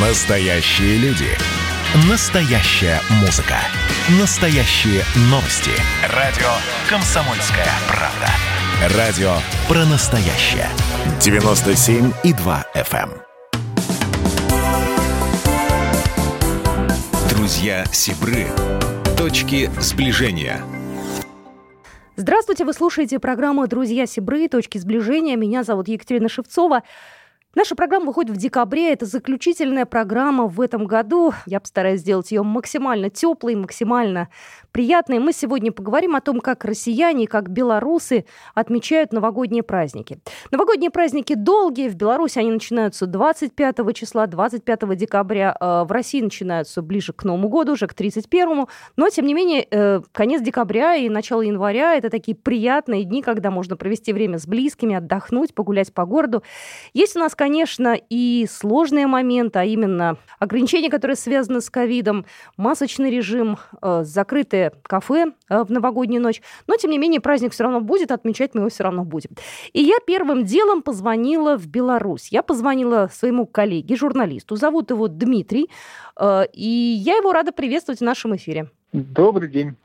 [0.00, 1.26] Настоящие люди.
[2.08, 3.56] Настоящая музыка.
[4.20, 5.72] Настоящие новости.
[6.14, 6.46] Радио
[6.88, 8.96] «Комсомольская правда».
[8.96, 9.32] Радио
[9.66, 10.68] про настоящее.
[11.18, 13.10] 97,2 FM.
[13.10, 13.22] эм.
[17.28, 18.46] Друзья Сибры.
[19.16, 20.62] Точки сближения.
[22.14, 24.46] Здравствуйте, вы слушаете программу «Друзья Сибры.
[24.48, 25.34] Точки сближения».
[25.34, 26.82] Меня зовут Екатерина Шевцова.
[27.54, 28.92] Наша программа выходит в декабре.
[28.92, 31.32] Это заключительная программа в этом году.
[31.46, 34.28] Я постараюсь сделать ее максимально теплой, максимально
[34.70, 35.18] приятной.
[35.18, 40.20] Мы сегодня поговорим о том, как россияне и как белорусы отмечают новогодние праздники.
[40.50, 41.88] Новогодние праздники долгие.
[41.88, 45.56] В Беларуси они начинаются 25 числа, 25 декабря.
[45.58, 48.66] Э, в России начинаются ближе к Новому году, уже к 31.
[48.96, 53.50] Но, тем не менее, э, конец декабря и начало января– это такие приятные дни, когда
[53.50, 56.42] можно провести время с близкими, отдохнуть, погулять по городу.
[56.92, 63.10] Есть у нас, конечно, и сложные моменты, а именно ограничения, которые связаны с ковидом, масочный
[63.10, 66.42] режим, э, закрытые кафе э, в новогоднюю ночь.
[66.66, 69.30] Но, тем не менее, праздник все равно будет, отмечать мы его все равно будем.
[69.72, 72.28] И я первым делом позвонила в Беларусь.
[72.32, 74.56] Я позвонила своему коллеге, журналисту.
[74.56, 75.70] Зовут его Дмитрий.
[76.18, 78.68] Э, и я его рада приветствовать в нашем эфире.
[78.92, 79.76] Добрый день.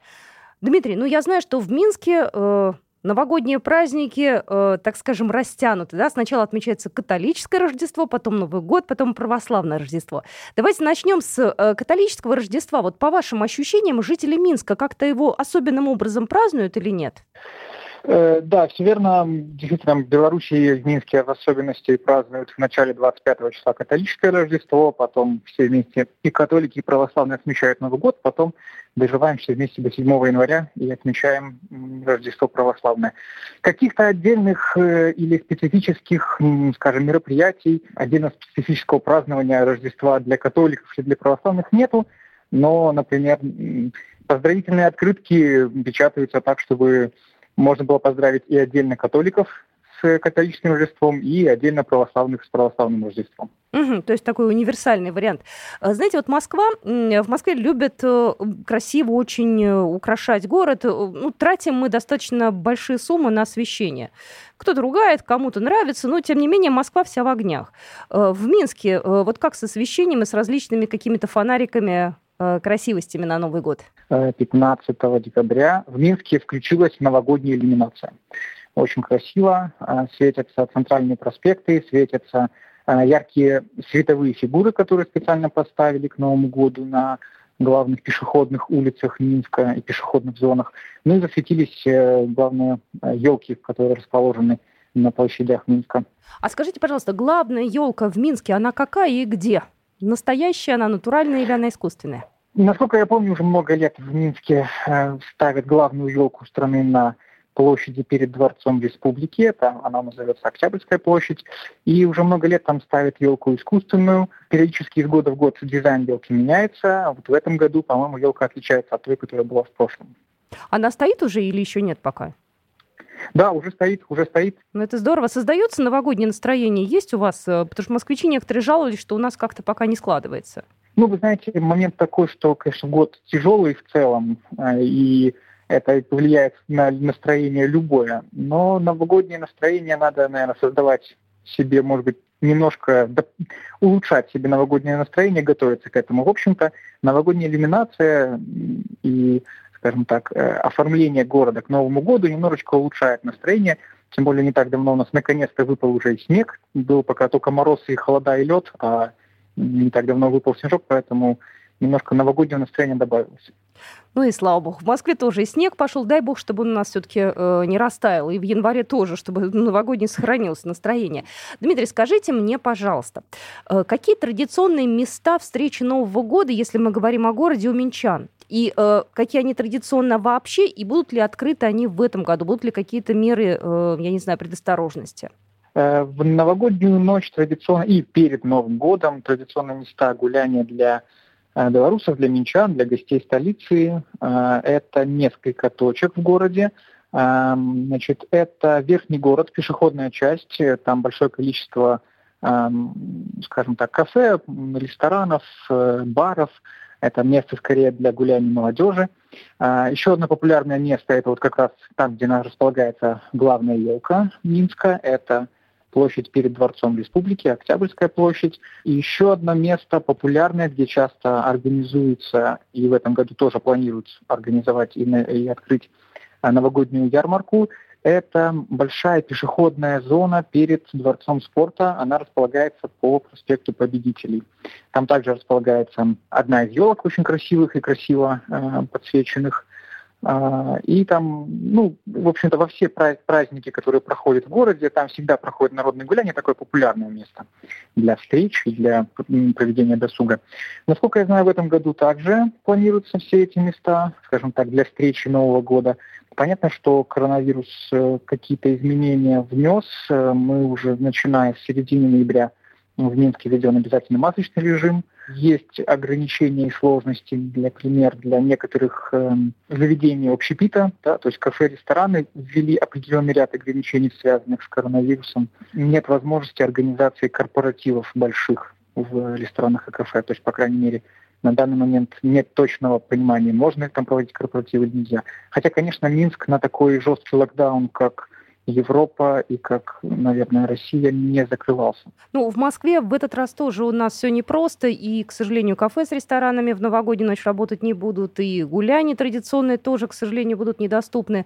[0.62, 2.32] Дмитрий, ну я знаю, что в Минске
[3.04, 5.98] Новогодние праздники, э, так скажем, растянуты.
[5.98, 6.10] Да?
[6.10, 10.24] Сначала отмечается католическое Рождество, потом Новый год, потом православное Рождество.
[10.56, 12.82] Давайте начнем с э, католического Рождества.
[12.82, 17.24] Вот по вашим ощущениям, жители Минска как-то его особенным образом празднуют или нет?
[18.06, 19.24] Э, да, все верно.
[19.28, 24.92] Действительно, в Беларуси и в Минске в особенности празднуют в начале 25 числа католическое Рождество,
[24.92, 28.54] потом все вместе и католики, и православные отмечают Новый год, потом
[28.98, 31.60] доживаем все вместе до 7 января и отмечаем
[32.06, 33.14] Рождество православное.
[33.62, 36.42] Каких-то отдельных э, или специфических,
[36.76, 42.06] скажем, мероприятий, отдельно специфического празднования Рождества для католиков или для православных нету,
[42.52, 43.40] но, например,
[44.28, 47.14] поздравительные открытки печатаются так, чтобы
[47.56, 49.48] можно было поздравить и отдельно католиков
[50.02, 53.50] с католическим Рождеством, и отдельно православных с православным Рождеством.
[53.74, 55.42] Угу, то есть такой универсальный вариант.
[55.80, 58.34] А, знаете, вот Москва, в Москве любят э,
[58.68, 60.86] красиво очень э, украшать город.
[60.86, 64.12] Э, ну, тратим мы достаточно большие суммы на освещение.
[64.58, 67.74] Кто-то ругает, кому-то нравится, но тем не менее Москва вся в огнях.
[68.10, 73.82] В Минске вот как с освещением и с различными какими-то фонариками красивостями на Новый год?
[74.10, 78.14] 15 декабря в Минске включилась новогодняя иллюминация.
[78.76, 82.50] Очень красиво, а, светятся центральные проспекты, светятся
[82.88, 87.20] яркие световые фигуры, которые специально поставили к Новому году на
[87.60, 90.74] главных пешеходных улицах Минска и пешеходных зонах.
[91.06, 94.60] Ну и засветились э, главные елки, которые расположены
[94.94, 96.04] на площадях Минска.
[96.42, 99.64] А скажите, пожалуйста, главная елка в Минске, она какая и где?
[100.06, 102.26] Настоящая она, натуральная или она искусственная?
[102.56, 107.16] Насколько я помню, уже много лет в Минске э, ставят главную елку страны на
[107.54, 111.46] площади перед Дворцом Республики, это она называется Октябрьская площадь,
[111.86, 114.30] и уже много лет там ставят елку искусственную.
[114.50, 118.46] Периодически из года в год дизайн елки меняется, а вот в этом году, по-моему, елка
[118.46, 120.18] отличается от той, которая была в прошлом.
[120.70, 122.34] Она стоит уже или еще нет пока?
[123.34, 124.58] Да, уже стоит, уже стоит.
[124.74, 125.28] Ну, это здорово.
[125.28, 127.44] Создается новогоднее настроение есть у вас?
[127.48, 130.66] Э, потому что москвичи некоторые жаловались, что у нас как-то пока не складывается.
[130.96, 135.34] Ну, вы знаете, момент такой, что, конечно, год тяжелый в целом, а, и
[135.68, 138.24] это влияет на настроение любое.
[138.32, 143.10] Но новогоднее настроение надо, наверное, создавать себе, может быть, немножко
[143.80, 146.24] улучшать себе новогоднее настроение, готовиться к этому.
[146.24, 146.72] В общем-то,
[147.02, 148.40] новогодняя иллюминация
[149.02, 149.42] и,
[149.84, 153.78] скажем так, э, оформление города к Новому году немножечко улучшает настроение.
[154.12, 156.62] Тем более не так давно у нас наконец-то выпал уже и снег.
[156.74, 159.12] Был пока только мороз и холода и лед, а
[159.58, 161.40] не так давно выпал снежок, поэтому
[161.82, 163.52] немножко новогоднего настроения добавилось.
[164.16, 164.78] Ну и слава богу.
[164.80, 166.06] В Москве тоже и снег пошел.
[166.06, 168.30] Дай бог, чтобы он у нас все-таки э, не растаял.
[168.30, 171.26] И в январе тоже, чтобы новогоднее сохранилось настроение.
[171.60, 173.24] Дмитрий, скажите мне, пожалуйста,
[173.70, 178.30] э, какие традиционные места встречи Нового года, если мы говорим о городе, у минчан?
[178.54, 180.68] И э, какие они традиционно вообще?
[180.68, 182.46] И будут ли открыты они в этом году?
[182.46, 185.32] Будут ли какие-то меры, э, я не знаю, предосторожности?
[185.74, 191.02] Э, в новогоднюю ночь традиционно и перед Новым годом традиционные места гуляния для
[191.56, 194.04] э, белорусов, для минчан, для гостей столицы.
[194.22, 196.72] Э, это несколько точек в городе.
[197.12, 202.02] Значит, это верхний город, пешеходная часть, там большое количество,
[202.42, 206.50] скажем так, кафе, ресторанов, баров.
[207.04, 209.10] Это место скорее для гуляния молодежи.
[209.60, 215.02] Еще одно популярное место– это вот как раз там, где располагается главная елка Минска.
[215.04, 215.50] Это
[215.92, 218.62] площадь перед Дворцом Республики, Октябрьская площадь.
[218.86, 224.96] И еще одно место популярное, где часто организуется, и в этом году тоже планируют организовать
[224.96, 225.90] и, и открыть
[226.40, 227.70] а, новогоднюю ярмарку,
[228.04, 231.98] это большая пешеходная зона перед Дворцом спорта.
[231.98, 234.44] Она располагается по проспекту Победителей.
[234.92, 239.66] Там также располагается одна из елок очень красивых и красиво э, подсвеченных.
[240.26, 245.36] А, и там, ну, в общем-то, во все праздники, которые проходят в городе, там всегда
[245.36, 247.46] проходит народное гуляние, такое популярное место
[247.96, 249.06] для встреч для
[249.56, 250.40] проведения досуга.
[250.88, 255.28] Насколько я знаю, в этом году также планируются все эти места, скажем так, для встречи
[255.28, 255.98] Нового года.
[256.36, 259.86] Понятно, что коронавирус э, какие-то изменения внес.
[260.10, 262.52] Э, мы уже, начиная с середины ноября,
[262.98, 269.32] в Минске введен обязательный масочный режим– есть ограничения и сложности, например, для некоторых э,
[269.70, 275.50] заведений общепита, да, то есть кафе, рестораны ввели определенный ряд ограничений, связанных с коронавирусом.
[275.74, 281.04] Нет возможности организации корпоративов больших в ресторанах и кафе, то есть, по крайней мере,
[281.42, 285.24] на данный момент нет точного понимания, можно ли там проводить корпоративы или нельзя.
[285.50, 288.30] Хотя, конечно, Минск на такой жесткий локдаун, как
[288.66, 292.12] Европа и как, наверное, Россия не закрывался.
[292.32, 296.06] Ну, в Москве в этот раз тоже у нас все непросто, и, к сожалению, кафе
[296.06, 300.80] с ресторанами в новогоднюю ночь работать не будут, и гуляния традиционные тоже, к сожалению, будут
[300.80, 301.46] недоступны.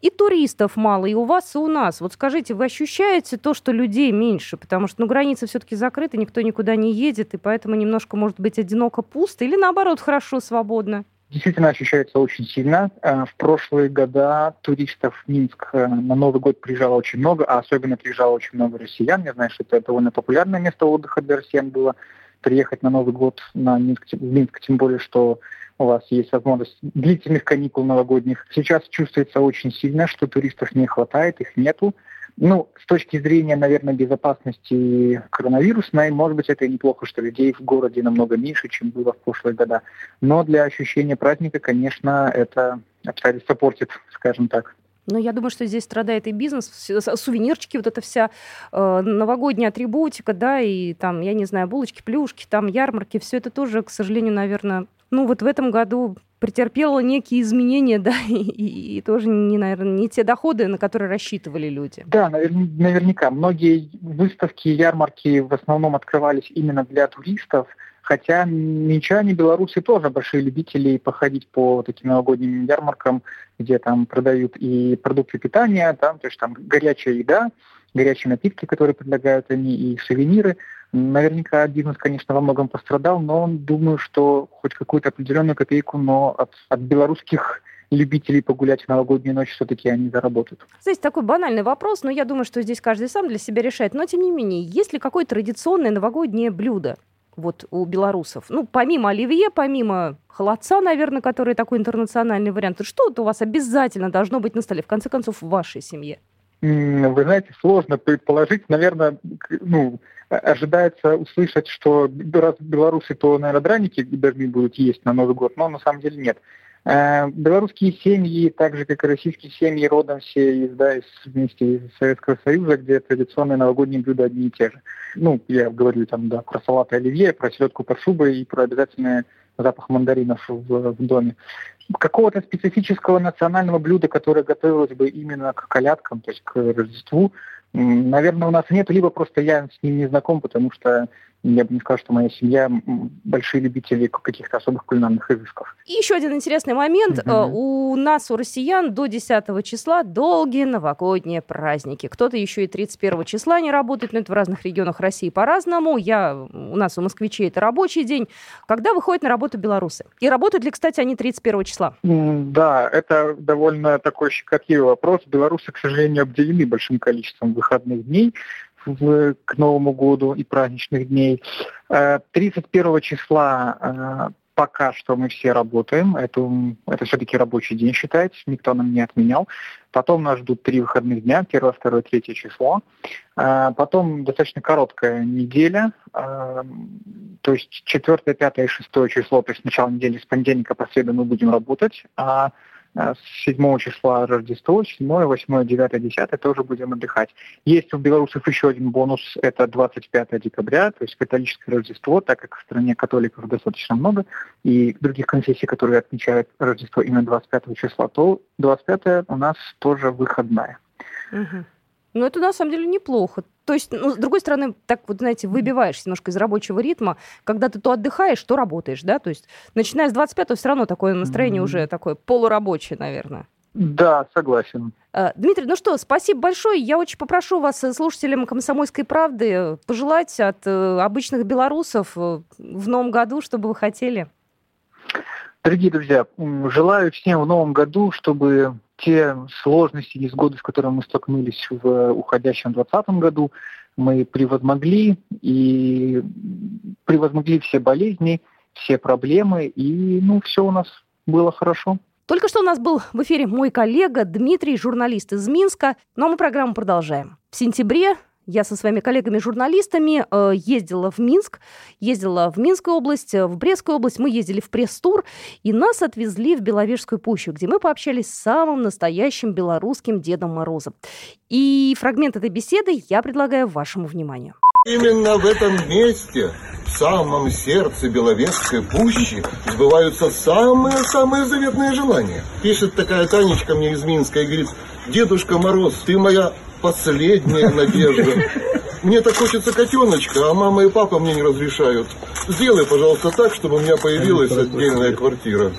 [0.00, 2.00] И туристов мало, и у вас, и у нас.
[2.00, 4.56] Вот скажите, вы ощущаете то, что людей меньше?
[4.56, 8.58] Потому что, ну, границы все-таки закрыты, никто никуда не едет, и поэтому немножко, может быть,
[8.58, 11.04] одиноко пусто, или наоборот, хорошо, свободно?
[11.30, 12.90] Действительно ощущается очень сильно.
[13.02, 17.58] Э, в прошлые года туристов в Минск э, на Новый год приезжало очень много, а
[17.58, 19.24] особенно приезжало очень много россиян.
[19.24, 21.94] Я знаю, что это довольно популярное место отдыха для россиян было
[22.40, 25.40] приехать на Новый год на Минск, в Минск, тем более, что
[25.78, 28.46] у вас есть возможность длительных каникул новогодних.
[28.50, 31.94] Сейчас чувствуется очень сильно, что туристов не хватает, их нету.
[32.38, 37.62] Ну, с точки зрения, наверное, безопасности коронавирусной, может быть, это и неплохо, что людей в
[37.62, 39.82] городе намного меньше, чем было в прошлые года.
[40.20, 44.76] Но для ощущения праздника, конечно, это обстоятельство портит, скажем так.
[45.06, 48.30] Но я думаю, что здесь страдает и бизнес, сувенирчики, вот эта вся
[48.72, 53.50] э, новогодняя атрибутика, да, и там, я не знаю, булочки, плюшки, там ярмарки, все это
[53.50, 58.98] тоже, к сожалению, наверное, ну вот в этом году претерпела некие изменения, да, и, и,
[58.98, 62.04] и тоже, не, наверное, не те доходы, на которые рассчитывали люди.
[62.06, 63.30] Да, навер- наверняка.
[63.30, 67.68] Многие выставки, ярмарки в основном открывались именно для туристов,
[68.02, 73.22] хотя минчане, белорусы тоже большие любители походить по таким новогодним ярмаркам,
[73.58, 77.50] где там продают и продукты питания, там, то есть там горячая еда,
[77.94, 80.56] горячие напитки, которые предлагают они, и сувениры–
[80.92, 86.52] Наверняка бизнес, конечно, во многом пострадал, но думаю, что хоть какую-то определенную копейку, но от,
[86.68, 90.66] от белорусских любителей погулять в новогоднюю ночь все-таки они заработают.
[90.80, 93.94] Здесь такой банальный вопрос, но я думаю, что здесь каждый сам для себя решает.
[93.94, 96.96] Но тем не менее, есть ли какое-то традиционное новогоднее блюдо
[97.36, 98.46] вот у белорусов?
[98.48, 104.10] Ну, помимо оливье, помимо холодца, наверное, который такой интернациональный вариант, что вот у вас обязательно
[104.10, 106.18] должно быть на столе, в конце концов, в вашей семье?
[106.62, 108.68] Вы знаете, сложно предположить.
[108.68, 109.18] Наверное,
[109.60, 115.56] ну, ожидается услышать, что раз белорусы, то, наверное, драники должны будут есть на Новый год,
[115.56, 116.38] но на самом деле нет.
[116.84, 121.74] Э, белорусские семьи, так же как и российские семьи, родом все из, да, из, вместе
[121.74, 124.80] из Советского Союза, где традиционные новогодние блюда одни и те же.
[125.16, 129.24] Ну, я говорю там, да, про салат оливье, про селедку под шубой и про обязательный
[129.58, 131.34] запах мандаринов в, в доме.
[131.98, 137.32] Какого-то специфического национального блюда, которое готовилось бы именно к колядкам, то есть к Рождеству,
[137.82, 141.08] наверное, у нас нет, либо просто я с ним не знаком, потому что
[141.54, 142.68] я бы не сказал, что моя семья
[143.24, 145.76] большие любители каких-то особых кулинарных изысков.
[145.86, 147.18] И еще один интересный момент.
[147.18, 147.50] Mm-hmm.
[147.52, 152.08] У нас, у россиян, до 10 числа долгие новогодние праздники.
[152.08, 155.96] Кто-то еще и 31 числа не работает, но это в разных регионах России по-разному.
[155.96, 158.28] Я, у нас, у москвичей, это рабочий день.
[158.66, 160.06] Когда выходят на работу белорусы?
[160.20, 161.94] И работают ли, кстати, они 31 числа?
[162.02, 165.20] Да, это довольно такой щекотливый вопрос.
[165.26, 168.34] Белорусы, к сожалению, обделены большим количеством выходных дней
[169.44, 171.42] к Новому году и праздничных дней.
[171.88, 176.16] 31 э, числа э, пока что мы все работаем.
[176.16, 176.48] Это,
[176.86, 179.48] это все-таки рабочий день считается, никто нам не отменял.
[179.90, 182.80] Потом нас ждут три выходных дня, 1, 2, 3 число.
[183.36, 189.90] Э, потом достаточно короткая неделя, то есть 4, 5 и 6 число, то есть начало
[189.90, 192.52] недели с понедельника по среду мы будем работать, а
[192.96, 197.34] с 7 числа Рождество, 7, 8, 9, 10 тоже будем отдыхать.
[197.64, 202.56] Есть у белорусов еще один бонус, это 25 декабря, то есть католическое Рождество, так как
[202.56, 204.24] в стране католиков достаточно много,
[204.64, 210.78] и других конфессий, которые отмечают Рождество именно 25 числа, то 25 у нас тоже выходная.
[211.32, 211.64] Угу.
[212.16, 213.44] Ну, это на самом деле неплохо.
[213.66, 217.68] То есть, ну, с другой стороны, так вот, знаете, выбиваешься немножко из рабочего ритма, когда
[217.68, 219.18] ты то отдыхаешь, то работаешь, да?
[219.18, 221.64] То есть, начиная с 25-го, все равно такое настроение mm-hmm.
[221.64, 223.46] уже такое полурабочее, наверное.
[223.74, 224.92] Да, согласен.
[225.12, 226.80] Э, Дмитрий, ну что, спасибо большое.
[226.80, 232.44] Я очень попрошу вас, э, слушателям «Комсомольской правды», пожелать от э, обычных белорусов в
[232.88, 234.28] новом году, что бы вы хотели.
[235.62, 241.66] Дорогие друзья, желаю всем в новом году, чтобы те сложности, невзгоды, с которыми мы столкнулись
[241.70, 243.52] в уходящем 2020 году,
[243.96, 246.22] мы превозмогли и
[247.04, 248.42] превозмогли все болезни,
[248.74, 250.86] все проблемы, и ну, все у нас
[251.26, 251.98] было хорошо.
[252.26, 255.96] Только что у нас был в эфире мой коллега Дмитрий, журналист из Минска.
[256.16, 257.38] Ну а мы программу продолжаем.
[257.50, 261.60] В сентябре я со своими коллегами-журналистами э, ездила в Минск,
[262.00, 264.18] ездила в Минскую область, э, в Брестскую область.
[264.18, 265.24] Мы ездили в пресс-тур,
[265.62, 270.94] и нас отвезли в Беловежскую пущу, где мы пообщались с самым настоящим белорусским Дедом Морозом.
[271.48, 274.54] И фрагмент этой беседы я предлагаю вашему вниманию.
[274.86, 276.52] Именно в этом месте,
[276.84, 282.44] в самом сердце Беловежской пущи, сбываются самые-самые заветные желания.
[282.62, 284.68] Пишет такая Танечка мне из Минска и говорит,
[285.08, 286.52] Дедушка Мороз, ты моя
[286.86, 288.32] последняя надежда.
[289.02, 292.06] Мне так хочется котеночка, а мама и папа мне не разрешают.
[292.48, 295.72] Сделай, пожалуйста, так, чтобы у меня появилась отдельная квартира.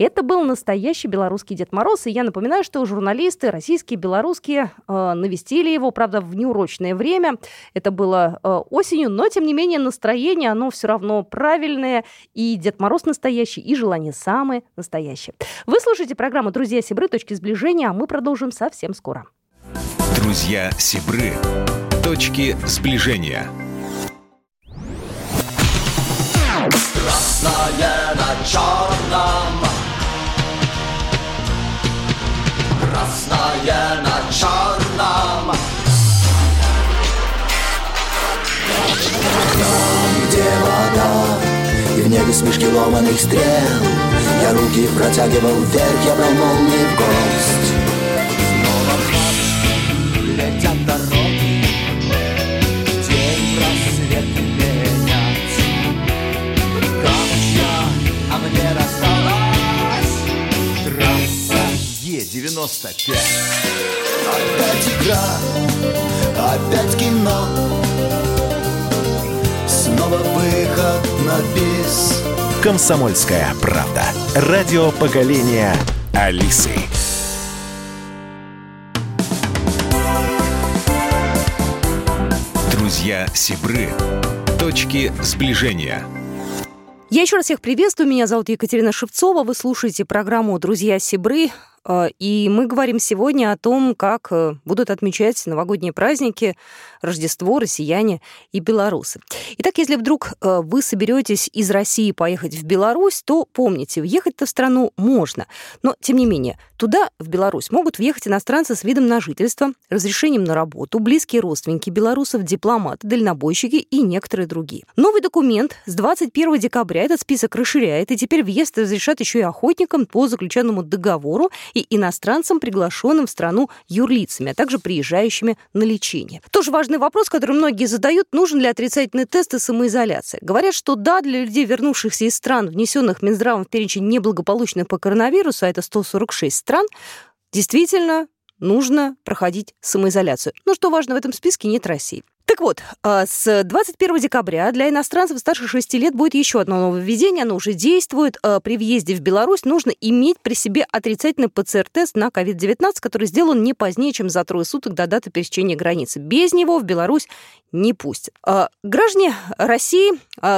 [0.00, 5.70] Это был настоящий белорусский Дед Мороз, и я напоминаю, что журналисты российские, белорусские э, навестили
[5.70, 7.34] его, правда, в неурочное время.
[7.74, 12.78] Это было э, осенью, но, тем не менее, настроение, оно все равно правильное, и Дед
[12.78, 15.34] Мороз настоящий, и желание самое настоящее.
[15.66, 17.08] Вы слушаете программу «Друзья Сибры.
[17.08, 19.26] Точки сближения», а мы продолжим совсем скоро.
[20.28, 21.32] Друзья Сибры.
[22.02, 23.46] Точки сближения.
[26.92, 29.64] Красное на черном
[32.78, 35.56] Красное на черном
[39.54, 41.38] Там, где вода
[41.96, 43.40] И в небе смешки ломаных стрел
[44.42, 47.77] Я руки протягивал вверх, я брал молнии в гость
[50.38, 51.64] летят дороги
[53.08, 55.56] День рассвет менять
[57.02, 57.74] Камча,
[58.30, 60.14] а мне рассталась
[60.84, 61.62] Трасса
[62.02, 63.16] Е-95
[64.28, 65.26] Опять игра,
[66.36, 67.48] опять кино
[69.66, 72.22] Снова выход на бис
[72.62, 74.02] Комсомольская правда.
[74.34, 75.76] Радио поколения
[76.12, 76.70] Алисы.
[82.98, 83.90] Друзья Сибры.
[84.58, 86.04] Точки сближения.
[87.10, 88.08] Я еще раз всех приветствую.
[88.08, 89.44] Меня зовут Екатерина Шевцова.
[89.44, 91.50] Вы слушаете программу «Друзья Сибры».
[91.88, 96.56] Э, И мы говорим сегодня о том, как э, будут отмечать новогодние праздники,
[97.00, 98.20] Рождество, россияне
[98.52, 99.20] и белорусы.
[99.58, 104.48] Итак, если вдруг э, вы соберетесь из России поехать в Беларусь, то помните, въехать-то в
[104.48, 105.46] страну можно.
[105.82, 110.44] Но, тем не менее, туда, в Беларусь, могут въехать иностранцы с видом на жительство, разрешением
[110.44, 114.84] на работу, близкие родственники белорусов, дипломаты, дальнобойщики и некоторые другие.
[114.96, 120.06] Новый документ с 21 декабря этот список расширяет, и теперь въезд разрешат еще и охотникам
[120.06, 126.42] по заключенному договору и иностранцам, приглашенным в страну юрлицами, а также приезжающими на лечение.
[126.50, 130.40] Тоже важный вопрос, который многие задают, нужен ли отрицательный тест и самоизоляция.
[130.42, 135.66] Говорят, что да, для людей, вернувшихся из стран, внесенных Минздравом в перечень неблагополучных по коронавирусу,
[135.66, 136.86] а это 146 стран,
[137.52, 140.52] действительно нужно проходить самоизоляцию.
[140.64, 142.24] Но что важно, в этом списке нет России.
[142.48, 147.42] Так вот, а, с 21 декабря для иностранцев старше 6 лет будет еще одно нововведение.
[147.42, 148.38] Оно уже действует.
[148.42, 153.62] А, при въезде в Беларусь нужно иметь при себе отрицательный ПЦР-тест на COVID-19, который сделан
[153.62, 156.20] не позднее, чем за трое суток до даты пересечения границы.
[156.20, 157.28] Без него в Беларусь
[157.70, 158.32] не пустят.
[158.42, 160.12] А, граждане России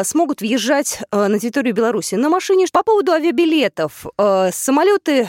[0.05, 2.67] смогут въезжать на территорию Беларуси на машине.
[2.73, 4.07] По поводу авиабилетов.
[4.53, 5.29] Самолеты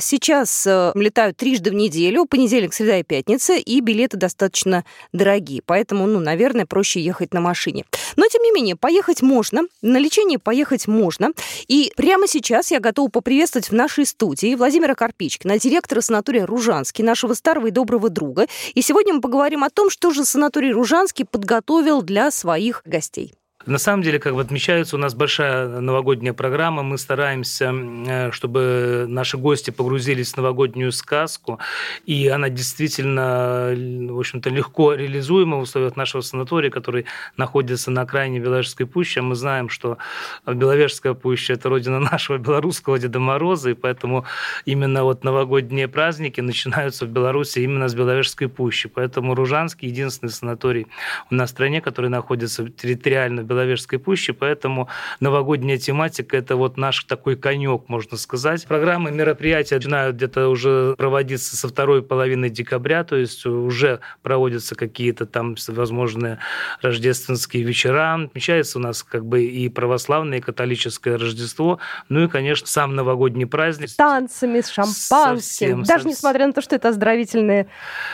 [0.00, 5.60] сейчас летают трижды в неделю, понедельник, среда и пятница, и билеты достаточно дорогие.
[5.64, 7.84] Поэтому, ну, наверное, проще ехать на машине.
[8.16, 9.62] Но, тем не менее, поехать можно.
[9.82, 11.32] На лечение поехать можно.
[11.68, 17.34] И прямо сейчас я готова поприветствовать в нашей студии Владимира Карпичкина, директора санатория «Ружанский», нашего
[17.34, 18.46] старого и доброго друга.
[18.74, 23.34] И сегодня мы поговорим о том, что же санаторий «Ружанский» подготовил для своих гостей.
[23.66, 26.82] На самом деле, как бы отмечается, у нас большая новогодняя программа.
[26.82, 31.58] Мы стараемся, э, чтобы наши гости погрузились в новогоднюю сказку.
[32.06, 37.04] И она действительно, в общем-то, легко реализуема в условиях нашего санатория, который
[37.36, 39.18] находится на окраине Беловежской пущи.
[39.18, 39.98] А мы знаем, что
[40.46, 44.24] Беловежская пуща– это родина нашего белорусского Деда Мороза, и поэтому
[44.64, 48.88] именно вот новогодние праздники начинаются в Беларуси именно с Беловежской пущи.
[48.88, 50.86] Поэтому Ружанский– единственный санаторий
[51.30, 54.88] у нас в стране, который находится территориально Беловежской пущи, поэтому
[55.18, 58.64] новогодняя тематика– это вот наш такой конек, можно сказать.
[58.66, 65.26] Программы мероприятия начинают где-то уже проводиться со второй половины декабря, то есть уже проводятся какие-то
[65.26, 66.38] там возможные
[66.80, 68.14] рождественские вечера.
[68.14, 73.46] Отмечается у нас как бы и православное, и католическое Рождество, ну и, конечно, сам новогодний
[73.46, 73.88] праздник.
[73.88, 75.40] С танцами, с шампанским.
[75.40, 76.10] Совсем, Даже совсем.
[76.10, 77.66] несмотря на то, что это оздоровительное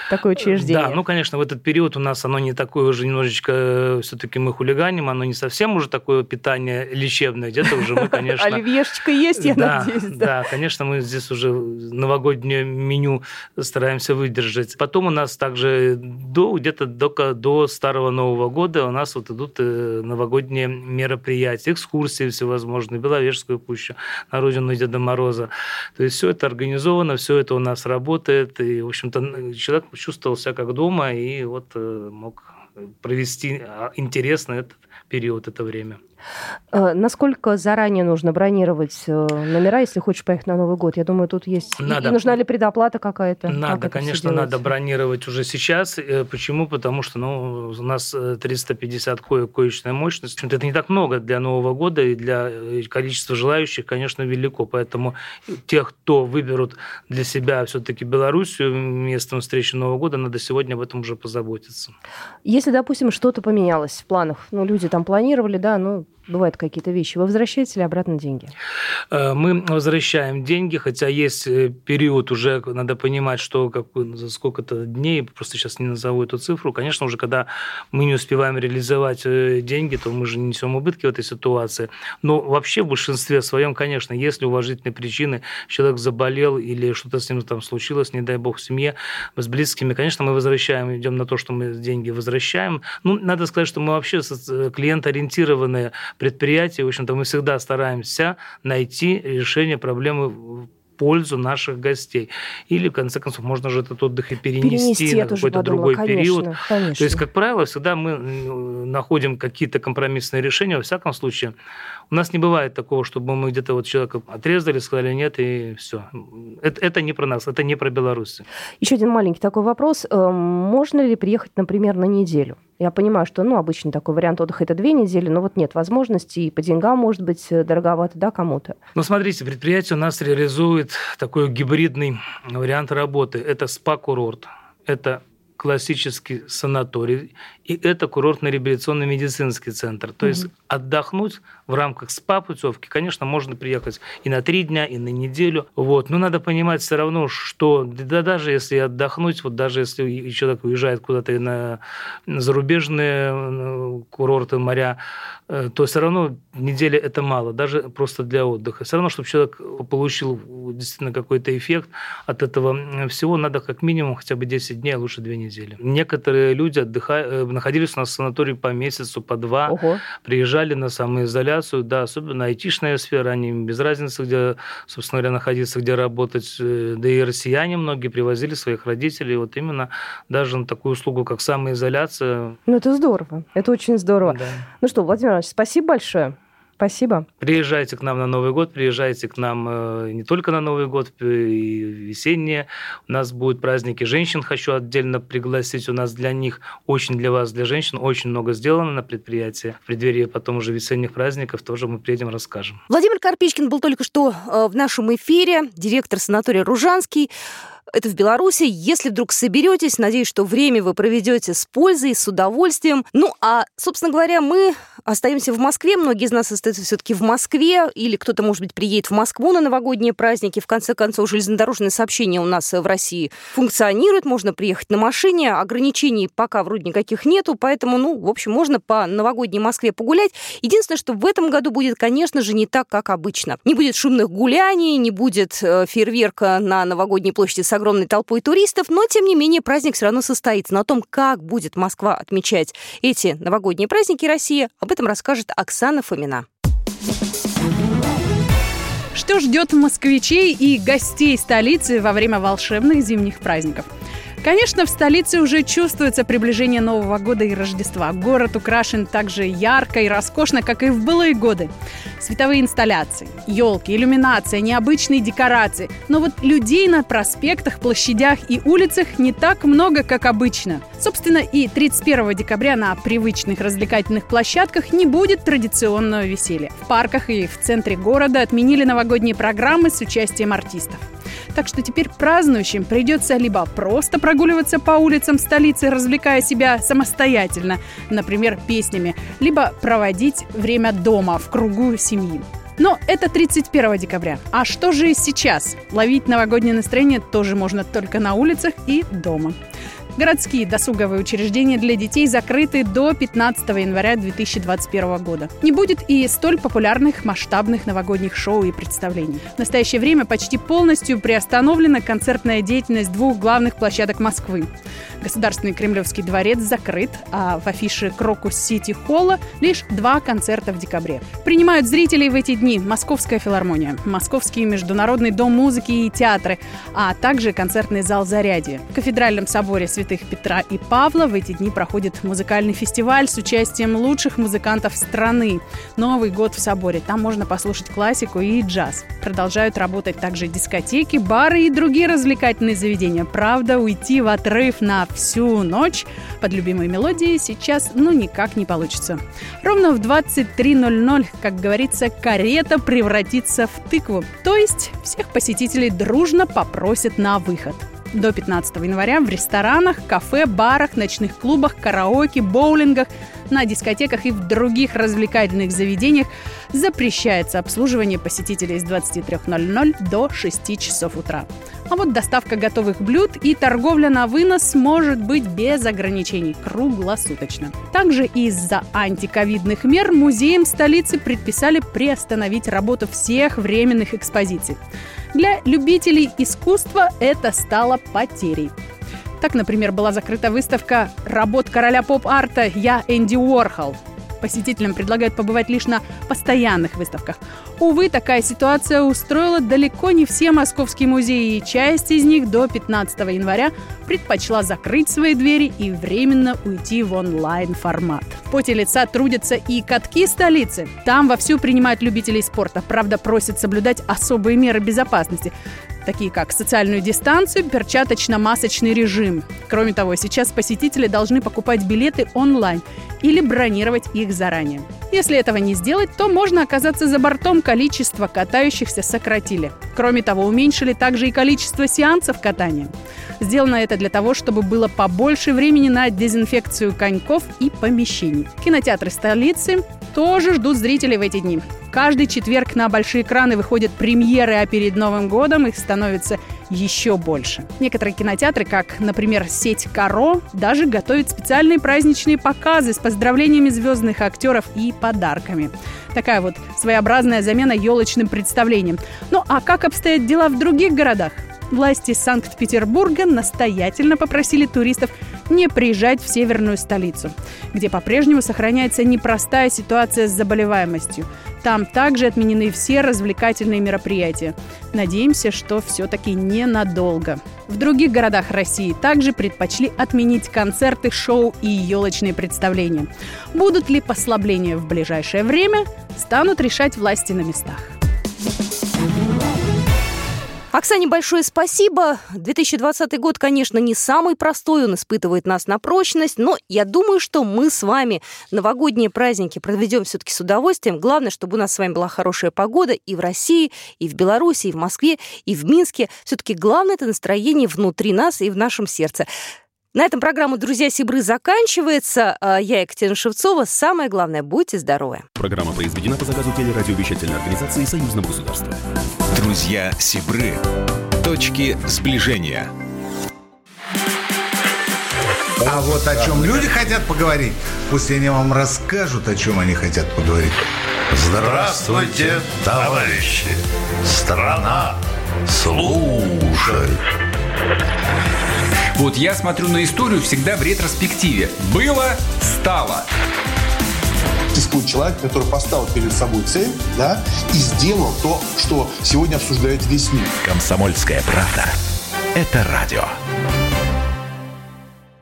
[0.09, 0.83] такое учреждение.
[0.83, 4.39] Да, ну, конечно, в этот период у нас оно не такое уже немножечко, э, все-таки
[4.39, 8.47] мы хулиганим, оно не совсем уже такое питание лечебное, где-то уже мы, конечно...
[8.47, 10.03] Оливьешечка есть, я надеюсь.
[10.17, 13.23] Да, конечно, мы здесь уже новогоднее меню
[13.59, 14.77] стараемся выдержать.
[14.79, 19.57] Потом у нас также до где-то до, до Старого Нового года у нас вот идут
[19.59, 23.95] э, новогодние мероприятия, экскурсии всевозможные, Беловежскую пущу,
[24.33, 25.51] на родину Деда Мороза.
[25.97, 30.37] То есть все это организовано, все это у нас работает, и, в общем-то, человек чувствовал
[30.37, 32.56] себя как дома и вот э, мог
[33.03, 34.77] провести а, интересно этот
[35.09, 35.99] период, это время.
[36.73, 40.97] Э, насколько заранее нужно бронировать э, номера, если хочешь поехать на Новый год?
[40.97, 41.79] Я думаю, тут есть...
[41.79, 42.09] Надо.
[42.09, 43.49] И нужна ли предоплата какая-то?
[43.49, 45.99] Надо, как конечно, надо бронировать уже сейчас.
[45.99, 46.67] Э, почему?
[46.67, 50.43] Потому что ну, у нас 350 коек коечная мощность.
[50.43, 52.51] Это не так много для Нового года, и для
[52.89, 54.67] количества желающих, конечно, велико.
[54.67, 55.15] Поэтому
[55.67, 56.77] тех, кто выберут
[57.09, 61.93] для себя все-таки Белоруссию местом встречи Нового года, надо сегодня об этом уже позаботиться.
[62.45, 67.19] Если, допустим, что-то поменялось в планах, ну, люди там планировали, да, ну, бывают какие-то вещи,
[67.19, 68.49] вы возвращаете ли обратно деньги?
[69.11, 74.87] Э, мы возвращаем деньги, хотя есть э, период уже, надо понимать, что как, за сколько-то
[74.87, 77.47] дней, просто сейчас не назову эту цифру, конечно, уже когда
[77.93, 81.89] мы не успеваем реализовать э, деньги, то мы же несем убытки в этой ситуации.
[82.23, 87.43] Но вообще в большинстве своем, конечно, если уважительные причины, человек заболел или что-то с ним
[87.43, 88.95] там случилось, не дай бог, в семье,
[89.37, 92.83] с близкими, конечно, мы возвращаем, идем на то, что мы деньги возвращаем.
[93.03, 99.79] Ну, надо сказать, что мы вообще клиент-ориентированные предприятия, в общем-то, мы всегда стараемся найти решение
[99.79, 102.31] проблемы в пользу наших гостей.
[102.69, 106.17] Или, в конце концов, можно же этот отдых и перенести, перенести на какой-то другой конечно,
[106.17, 106.57] период.
[106.69, 106.95] Конечно.
[106.95, 108.17] То есть, как правило, всегда мы
[108.87, 110.77] находим какие-то компромиссные решения.
[110.77, 111.55] Во всяком случае,
[112.11, 116.05] у нас не бывает такого, чтобы мы где-то вот человека отрезали, сказали нет, и все.
[116.63, 118.43] Это, это не про нас, это не про Беларусь.
[118.81, 120.07] Еще один маленький такой вопрос.
[120.11, 122.57] Эм, можно ли приехать, например, на неделю?
[122.79, 126.41] Я понимаю, что, ну, обычный такой вариант отдыха– это две недели, но вот нет возможности,
[126.41, 128.77] и по деньгам может быть э, дороговато, да, кому-то.
[128.95, 133.39] Ну, смотрите, предприятие у нас реализует такой гибридный вариант работы.
[133.39, 134.47] Это спа-курорт,
[134.85, 135.23] это
[135.57, 137.35] классический санаторий,
[137.67, 140.13] и это курортно-реабилитационный медицинский центр.
[140.13, 140.29] То mm-hmm.
[140.29, 145.67] есть отдохнуть в рамках СПА-путевки, конечно, можно приехать и на три дня, и на неделю.
[145.75, 146.11] Вот.
[146.11, 151.01] Но надо понимать все равно, что да, даже если отдохнуть, вот даже если человек уезжает
[151.01, 151.81] куда-то на
[152.27, 154.99] зарубежные курорты, моря,
[155.49, 158.85] э, то все равно неделя это мало, даже просто для отдыха.
[158.85, 160.41] Все равно, чтобы человек получил
[160.73, 161.89] действительно какой-то эффект
[162.27, 165.77] от этого всего, надо как минимум хотя бы 10 дней, а лучше 2 недели.
[165.79, 169.99] Некоторые люди отдыхают, э, находились у нас в санатории по месяцу, по два, Ого.
[170.23, 175.95] приезжали на самоизоляцию, да, особенно айтишная сфера, они без разницы, где, собственно говоря, находиться, где
[175.95, 179.89] работать, э, да и россияне многие привозили своих родителей, вот именно
[180.29, 182.57] даже на такую услугу, как самоизоляция.
[182.67, 184.35] Ну, это здорово, это очень здорово.
[184.35, 184.45] Да.
[184.81, 186.37] Ну что, Владимир Иванович, спасибо большое.
[186.77, 187.27] Спасибо.
[187.39, 191.11] Приезжайте к нам на Новый год, приезжайте к нам э, не только на Новый год,
[191.21, 192.67] и весеннее.
[193.09, 195.89] У нас будут праздники женщин, хочу отдельно пригласить.
[195.89, 199.75] У нас для них, очень для вас, для женщин, очень много сделано на предприятии.
[199.83, 202.83] В преддверии потом уже весенних праздников тоже мы приедем, расскажем.
[202.91, 207.31] Владимир Карпичкин был только что э, в нашем эфире, директор санатория «Ружанский».
[207.93, 208.65] Это в Беларуси.
[208.67, 213.05] Если вдруг соберетесь, надеюсь, что время вы проведете с пользой, с удовольствием.
[213.13, 215.97] Ну, а, собственно говоря, мы остаемся в Москве.
[215.97, 217.89] Многие из нас остаются все-таки в Москве.
[217.95, 220.59] Или кто-то, может быть, приедет в Москву на новогодние праздники.
[220.59, 224.25] В конце концов, железнодорожное сообщение у нас в России функционирует.
[224.25, 225.53] Можно приехать на машине.
[225.53, 227.55] Ограничений пока вроде никаких нету.
[227.55, 230.33] Поэтому, ну, в общем, можно по новогодней Москве погулять.
[230.61, 233.59] Единственное, что в этом году будет, конечно же, не так, как обычно.
[233.65, 239.07] Не будет шумных гуляний, не будет э, фейерверка на новогодней площади огромной толпой туристов, но,
[239.07, 240.75] тем не менее, праздник все равно состоится.
[240.75, 246.03] Но о том, как будет Москва отмечать эти новогодние праздники России, об этом расскажет Оксана
[246.03, 246.47] Фомина.
[249.15, 253.87] Что ждет москвичей и гостей столицы во время волшебных зимних праздников?
[254.47, 258.13] Конечно, в столице уже чувствуется приближение Нового года и Рождества.
[258.13, 261.69] Город украшен так же ярко и роскошно, как и в былые годы.
[262.21, 265.91] Световые инсталляции, елки, иллюминация, необычные декорации.
[266.07, 270.81] Но вот людей на проспектах, площадях и улицах не так много, как обычно.
[271.01, 276.71] Собственно, и 31 декабря на привычных развлекательных площадках не будет традиционного веселья.
[276.83, 281.01] В парках и в центре города отменили новогодние программы с участием артистов.
[281.57, 287.79] Так что теперь празднующим придется либо просто прогуливаться по улицам столицы, развлекая себя самостоятельно,
[288.11, 292.43] например, песнями, либо проводить время дома в кругу семьи.
[292.79, 294.39] Но это 31 декабря.
[294.53, 295.79] А что же сейчас?
[295.93, 299.55] Ловить новогоднее настроение тоже можно только на улицах и дома.
[300.17, 305.51] Городские досуговые учреждения для детей закрыты до 15 января 2021 года.
[305.61, 309.39] Не будет и столь популярных масштабных новогодних шоу и представлений.
[309.57, 314.65] В настоящее время почти полностью приостановлена концертная деятельность двух главных площадок Москвы.
[315.23, 321.21] Государственный Кремлевский дворец закрыт, а в афише Крокус Сити Холла лишь два концерта в декабре.
[321.45, 326.59] Принимают зрителей в эти дни Московская филармония, Московский международный дом музыки и театры,
[326.95, 328.81] а также концертный зал «Зарядье».
[328.91, 333.97] В кафедральном соборе святых Петра и Павла в эти дни проходит музыкальный фестиваль с участием
[333.97, 335.61] лучших музыкантов страны.
[335.97, 337.01] Новый год в соборе.
[337.05, 339.05] Там можно послушать классику и джаз.
[339.23, 343.25] Продолжают работать также дискотеки, бары и другие развлекательные заведения.
[343.25, 346.07] Правда, уйти в отрыв на всю ночь
[346.41, 349.19] под любимые мелодии сейчас ну никак не получится.
[349.63, 354.23] Ровно в 23.00, как говорится, карета превратится в тыкву.
[354.45, 357.75] То есть всех посетителей дружно попросят на выход
[358.13, 363.09] до 15 января в ресторанах, кафе, барах, ночных клубах, караоке, боулингах,
[363.51, 366.27] на дискотеках и в других развлекательных заведениях
[366.73, 371.47] запрещается обслуживание посетителей с 23.00 до 6 часов утра.
[371.89, 377.71] А вот доставка готовых блюд и торговля на вынос может быть без ограничений круглосуточно.
[377.93, 384.77] Также из-за антиковидных мер музеям столицы предписали приостановить работу всех временных экспозиций.
[385.35, 388.71] Для любителей искусства это стало потерей.
[389.41, 393.95] Так, например, была закрыта выставка работ короля поп-арта «Я Энди Уорхол»,
[394.41, 397.39] Посетителям предлагают побывать лишь на постоянных выставках.
[397.79, 403.19] Увы, такая ситуация устроила далеко не все московские музеи, и часть из них до 15
[403.19, 403.71] января
[404.07, 408.25] предпочла закрыть свои двери и временно уйти в онлайн-формат.
[408.45, 410.89] В поте лица трудятся и катки столицы.
[411.05, 412.83] Там вовсю принимают любителей спорта.
[412.87, 415.53] Правда, просят соблюдать особые меры безопасности
[416.07, 419.43] такие как социальную дистанцию, перчаточно-масочный режим.
[419.69, 422.81] Кроме того, сейчас посетители должны покупать билеты онлайн
[423.23, 424.81] или бронировать их заранее.
[425.13, 429.73] Если этого не сделать, то можно оказаться за бортом, количество катающихся сократили.
[429.95, 432.89] Кроме того, уменьшили также и количество сеансов катания.
[433.41, 438.49] Сделано это для того, чтобы было побольше времени на дезинфекцию коньков и помещений.
[438.65, 441.61] Кинотеатры столицы тоже ждут зрителей в эти дни.
[441.93, 446.39] Каждый четверг на большие экраны выходят премьеры, а перед Новым годом их становится
[446.71, 447.67] еще больше.
[447.81, 454.65] Некоторые кинотеатры, как, например, сеть Каро, даже готовят специальные праздничные показы с поздравлениями звездных актеров
[454.75, 455.71] и подарками.
[456.15, 458.99] Такая вот своеобразная замена елочным представлением.
[459.31, 461.33] Ну а как обстоят дела в других городах?
[461.71, 465.11] Власти Санкт-Петербурга настоятельно попросили туристов
[465.51, 467.31] не приезжать в северную столицу,
[467.75, 471.27] где по-прежнему сохраняется непростая ситуация с заболеваемостью.
[471.67, 474.55] Там также отменены все развлекательные мероприятия.
[474.93, 477.41] Надеемся, что все-таки ненадолго.
[477.67, 483.09] В других городах России также предпочли отменить концерты, шоу и елочные представления.
[483.53, 487.96] Будут ли послабления в ближайшее время, станут решать власти на местах.
[490.77, 492.19] Оксане большое спасибо.
[492.35, 497.45] 2020 год, конечно, не самый простой, он испытывает нас на прочность, но я думаю, что
[497.45, 501.01] мы с вами новогодние праздники проведем все-таки с удовольствием.
[501.01, 504.67] Главное, чтобы у нас с вами была хорошая погода и в России, и в Беларуси,
[504.67, 506.11] и в Москве, и в Минске.
[506.27, 509.27] Все-таки главное это настроение внутри нас и в нашем сердце.
[509.97, 512.37] На этом программа «Друзья Сибры» заканчивается.
[512.43, 513.65] А я Екатерина Шевцова.
[513.65, 515.21] Самое главное, будьте здоровы.
[515.33, 518.75] Программа произведена по заказу телерадиовещательной организации Союзного государства.
[519.39, 520.53] «Друзья Сибры».
[521.25, 522.69] Точки сближения.
[525.67, 527.55] А вот о чем люди хотят поговорить,
[527.91, 530.53] пусть они вам расскажут, о чем они хотят поговорить.
[531.15, 533.49] Здравствуйте, товарищи!
[534.05, 534.95] Страна,
[535.49, 536.91] слушай!
[538.97, 541.51] Вот я смотрю на историю всегда в ретроспективе.
[541.75, 543.05] Было, стало.
[544.55, 550.11] Существует человек, который поставил перед собой цель, да, и сделал то, что сегодня обсуждает весь
[550.15, 550.27] мир.
[550.47, 551.69] Комсомольская правда.
[552.35, 553.05] Это радио.